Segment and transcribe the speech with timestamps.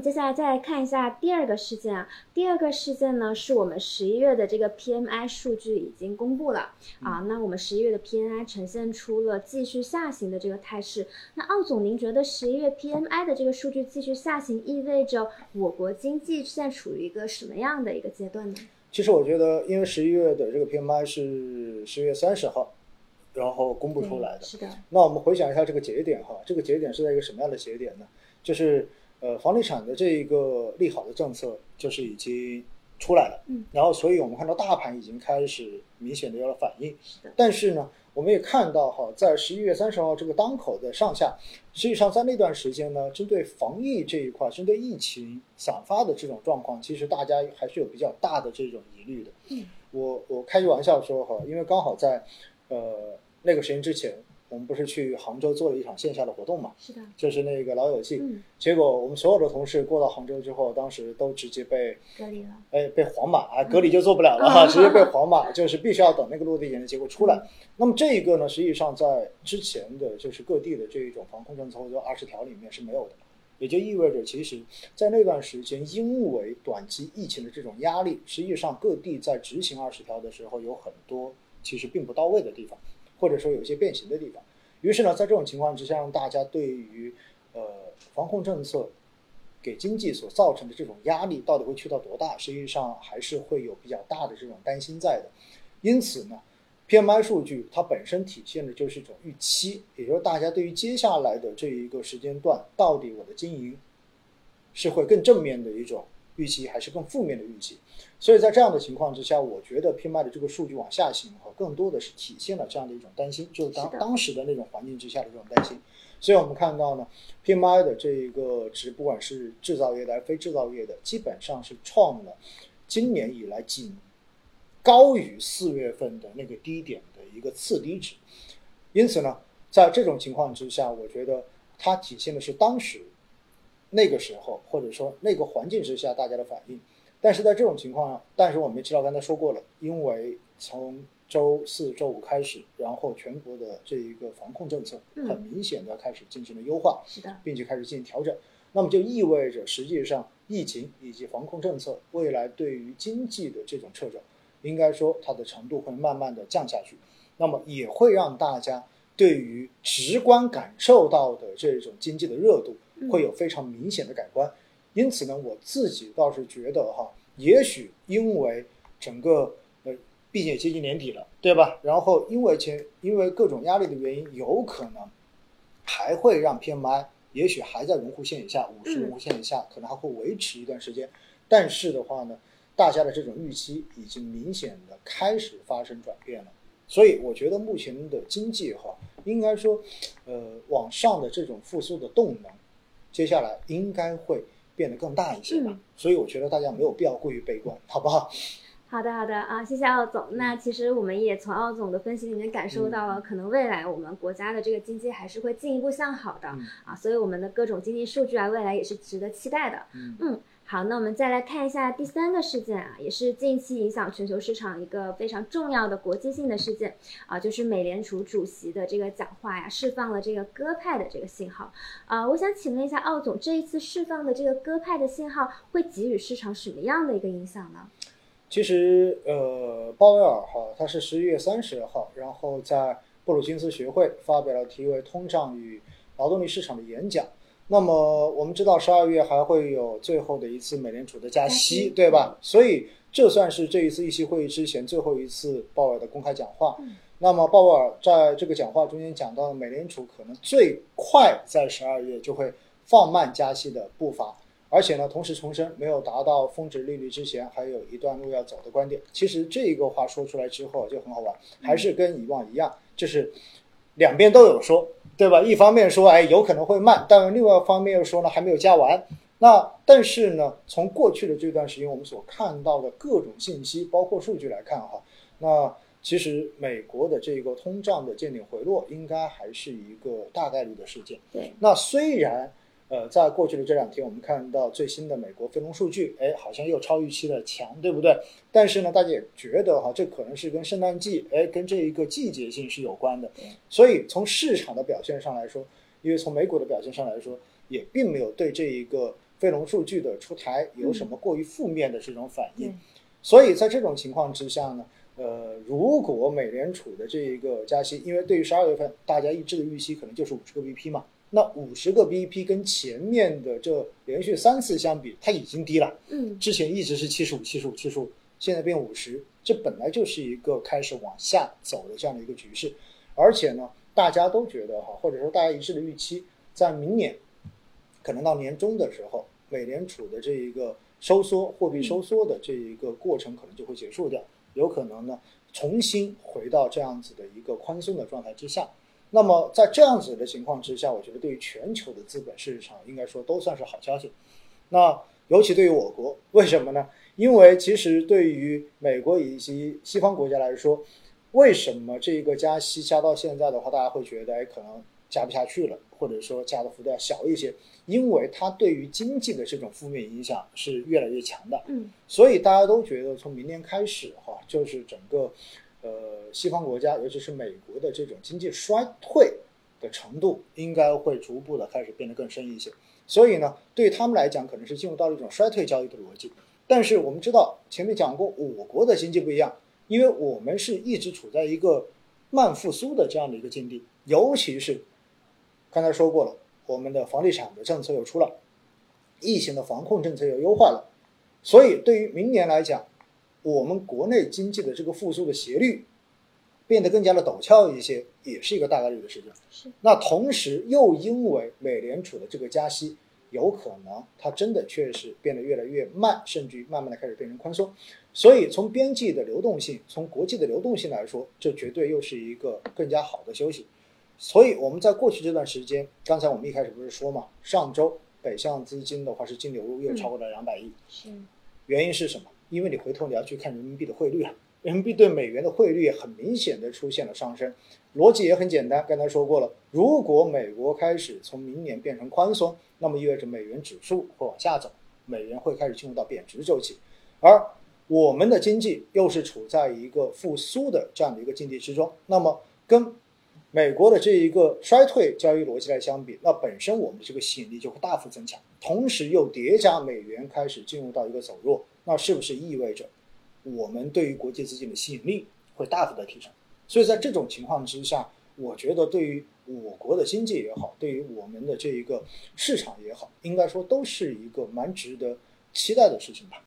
[0.00, 11.06] 接下来再来看一下第二个事件啊，第二个事件呢是我们十一月的这个 PMI 数据已经公布了啊，那我们十一月的 PMI 呈现出了继续下行的这个态势。
[11.34, 18.54] 那奥总，您觉得十一月 PMI 的这个数据继续下行，意味着我国经济现在处于一个什么样的一个阶段呢？
[18.92, 22.72] 其实我觉得，因为十一月的这个 PMI 是十月三十号，
[23.34, 24.42] 然后公布出来的。
[24.42, 24.68] 是的。
[24.90, 28.06] 那我们回想一下这个节点哈，这个节点是在一个什么样的节点呢？
[28.42, 28.88] 就是
[29.20, 32.64] 呃，房地产的这一个利好的政策就是已经
[32.98, 36.96] 出来了，嗯，然后所以我们看到大盘已经开始明显的有了反应。
[37.34, 41.36] 但是呢，我们也看到哈，在十一月三十号这个当口的上下，
[41.72, 49.30] 实际上在那段时间呢，针对防疫这一块，针对疫情散发的这种状况，其实大家还是有比较大的这种疑虑的。
[49.48, 52.24] 嗯，我我开句玩笑说哈，因为刚好在
[52.68, 54.14] 呃那个时间之前，
[54.48, 56.72] 我们不是去杭州做了一场线下的活动嘛？
[56.78, 57.00] 是的。
[57.16, 62.50] 就是那个老友记，嗯，结果我们所有的同事过到杭州之后，当时都直接被隔离了。
[62.70, 67.42] 哎，被黄码啊，隔离就做不了了哈，直接被黄码，就是必须要等那个落地检的结果出来。
[67.76, 73.14] 那么这一个呢，实际上在之前的就是各地的这一种防控政策或者二十条里面是没有的，
[73.58, 74.60] 也就意味着其实，
[74.94, 82.78] 在那段时间，因为短期疫情的这种压力，实际上各地在执行二十条的时候有很多其实并不到位的地方，
[83.18, 84.42] 或者说有一些变形的地方。
[84.82, 87.14] 于是呢，在这种情况之下，大家对于
[87.52, 87.62] 呃
[88.14, 88.88] 防控政策
[89.62, 95.30] 给经济所造成的这种压力到底会去到多大，实际上还是会有比较大的这种担心在的。
[95.80, 96.40] 因此呢
[96.88, 103.76] ，PMI 数据它本身体现的就是一种预期，也就是大家对于接下来的这一个时间段，到底我的经营
[104.72, 106.04] 是会更正面的一种
[106.36, 107.78] 预期，还是更负面的预期。
[108.18, 115.78] 所以在这样的情况之下，我觉得 PMI 的这个数据往下行哈，更多的是体现了这样的一种担心，就是当当时的那种环境之下的这种担心。
[116.18, 117.06] 所以我们看到呢
[117.44, 122.34] ，PMI 的这一个值，不管是制造业的还是非制造业的，基本上是创了
[122.88, 123.96] 今年以来仅
[124.82, 128.14] 高于四月份的那个低点的一个次低值。
[128.94, 129.38] 因此呢，
[129.70, 131.44] 在这种情况之下，我觉得
[131.76, 133.02] 它体现的是当时
[133.96, 136.78] 那个时候或者说那个环境之下大家的反应。
[137.20, 148.32] 但是在这种情况，但是我们也知道刚才说过了，因为从周四周五开始，然后全国的这一个防控政策很明显的开始进行了优化，是的，并且开始进行调整。
[148.72, 154.18] 那么就意味着，实际上疫情以及防控政策未来对于经济的这种掣肘，
[154.62, 156.96] 应该说它的程度会慢慢的降下去。
[157.38, 158.84] 那么也会让大家
[159.16, 162.76] 对于直观感受到的这种经济的热度
[163.10, 164.50] 会有非常明显的改观。
[164.94, 168.64] 因此呢，我自己倒是觉得哈，也许因为
[168.98, 169.94] 整个呃，
[170.32, 171.78] 毕竟接近年底了，对吧？
[171.82, 175.08] 然后因为前因为各种压力的原因，有可能
[175.84, 181.08] 还会让 PMI 也许还在荣枯线以下，五十荣枯线以下，可能还会维持一段时间。
[181.46, 182.38] 但是的话呢，
[182.74, 186.50] 大家的这种预期已经明显的开始发生转变了。
[186.88, 189.82] 所以我觉得目前的经济哈，应该说，
[190.24, 192.50] 呃，往上的这种复苏的动能，
[193.16, 194.44] 接下来应该会。
[194.76, 198.28] 变得更大一些吧，所以我觉得大家没有必要过于悲观，好不好？
[198.88, 200.26] 好的，好的啊，谢谢奥总。
[200.32, 206.48] 那其实我们也从奥总的分析里面感受到了，可能未来我们国家的这个经济还是会进一步向好的
[206.84, 209.78] 啊，所以我们的各种经济数据啊，未来也是值得期待的。
[210.20, 210.38] 嗯。
[210.68, 216.96] 好，那我们再来看一下第三个事件啊，也是近期影响全球市场一个非常重要的国际性的事件
[217.26, 221.72] 啊，就是美联储主席的这个讲话呀，释放了这个鸽派的这个信号
[222.06, 222.28] 啊。
[222.28, 227.88] 我想请问一下奥总，这一次释放的这个鸽派的信号会给予市场什么样的一个影响呢？
[228.50, 235.80] 其实，呃，鲍威尔哈，他是十一月三十号，然后在布鲁金斯学会发表了题为《通胀与
[236.16, 237.24] 劳动力市场》的演讲。
[237.68, 242.38] 那么我们知道，十二月还会有最后的一次美联储的加息，对吧？
[242.40, 246.76] 所以这算是这一次议息会议之前最后一次鲍威尔的公开讲话。
[247.18, 252.52] 那么鲍威尔在这个讲话中间讲到，美联储可能最快在十二月就会
[252.84, 254.36] 放慢加息的步伐，
[254.68, 259.00] 而且呢，同时重申没有达到峰值利率之前还有一段路要走的观点。
[259.12, 263.32] 其实这一个话说出来之后就很好玩，还是跟以往一样，就是
[263.96, 264.86] 两边都有说。
[265.16, 265.40] 对吧？
[265.42, 269.02] 一方面说，哎，有可能会慢，但另外一方面又说呢，还没有加完。
[269.38, 275.02] 那但是呢，从过去的这段时间我们所看到的各种信息，包括数据来看，哈，
[275.38, 281.18] 那其实美国的这个通胀的见顶回落，应该还是一个大概率的事件。
[281.32, 281.52] 对。
[281.58, 282.52] 那虽然。
[282.88, 288.16] 呃，在过去的这两天，我们看到最新的美国非农数据，哎，好像又超预期的强，对不对？
[288.52, 293.28] 但是呢，大家也觉得哈，这可能是跟圣诞季，哎，跟这一个季节性是有关的。
[293.68, 295.66] 所以从市场的表现上来说，
[296.02, 297.36] 因为从美股的表现上来说，
[297.68, 302.68] 也并没有对这一个非农数据的出台有什么过于负面的这种反应。
[302.68, 302.74] 对
[303.20, 304.86] 所以在这种情况之下呢，
[305.16, 315.98] 呃，如果美联储的这一个加息，因为对于十二月份大家一致的预期可能就是五十个 BP 嘛，那五十个 BP 跟前面的这连续三次相比，它已经低了。
[316.08, 322.72] 嗯之前一直是七十五、七十五、七十五，现在变五十，这本来就是一个开始往下走的这样的一个局势，
[323.14, 326.24] 而且呢，大家都觉得哈，或者说大家一致的预期，
[326.54, 327.16] 在明年
[328.02, 334.22] 可能到年终的时候，美联储的这一个收缩、货币收缩的这一个过程可能就会结束掉，
[334.54, 335.20] 有可能呢
[335.52, 338.68] 重新回到这样子的一个宽松的状态之下。
[339.10, 344.12] 那么在这样子的情况之下，我觉得对于全球的资本市场应该说都算是好消息。
[344.68, 346.88] 那尤其对于我国，为什么呢？
[347.16, 350.84] 因为其实对于美国以及西方国家来说，
[351.32, 357.54] 为什么这个加息加到现在的话，大家会觉得哎可能加不下去了，或者说加的幅度要小一些？
[357.86, 361.62] 因为它对于经济的这种负面影响是越来越强的。
[361.68, 365.32] 嗯所以大家都觉得从明年开始哈，就是整个
[366.32, 369.34] 西方国家，尤其是美国的这种经济衰退
[369.80, 372.70] 的程度，应该会逐步的开始变得更深一些。
[373.06, 376.32] 所以呢，对于他们来讲，可能是进入到了一种衰退交易的逻辑。
[376.66, 379.54] 但是我们知道，前面讲过，我国的经济不一样，
[379.86, 381.86] 因为我们是一直处在一个
[382.30, 384.82] 慢复苏的这样的一个境地，尤其是
[385.70, 386.36] 刚才说过了，
[386.66, 388.36] 我们的房地产的政策又出了，
[389.20, 390.90] 疫情的防控政策又优化了，
[391.42, 392.84] 所以对于明年来讲，
[393.42, 395.84] 我们国内经济的这个复苏的斜率
[396.66, 399.30] 变得更加的陡峭一些，也是一个大概率的事情。
[399.50, 402.96] 是那同时又因为美联储的这个加息，
[403.30, 407.72] 有可能它真的确实变得越来越慢，甚至于慢慢的开始变成宽松。
[408.12, 413.66] 所以从边际的流动性，从国际的流动性来说，这绝对又是一个更加好的休息。
[414.18, 421.10] 所以我们在过去这段时间，刚才我们一开始不是说嘛，上周北向资金的话是净流入又超过了两百亿，是
[421.66, 422.24] 原因是什么？
[422.48, 424.32] 因为你回头你要去看人民币的汇率啊，
[424.66, 427.54] 人民币对美元的汇率很明显的出现了上升，
[427.94, 434.68] 逻辑也很简单，刚才说过了，如果美国开始从明年变成宽松，那么意味着美元指数会往下走，
[435.04, 436.78] 美元会开始进入到贬值周期，
[437.20, 437.40] 而
[437.86, 442.92] 我们的经济又是处在一个复苏的这样的一个境地之中，那么跟
[443.52, 452.84] 美国的这一个衰退交易逻辑来相比，那本身我们的这个吸引力就会大幅增强，同时又叠加美元开始进入到一个走弱，那是不是意味着
[453.54, 456.30] 我们对于国际资金的吸引力会大幅的提升？
[456.66, 462.04] 所以在这种情况之下，我觉得对于我国的经济也好，对于我们的这一个
[462.34, 465.16] 市场也好，应该说都是一个蛮值得
[465.52, 466.42] 期待的事情吧。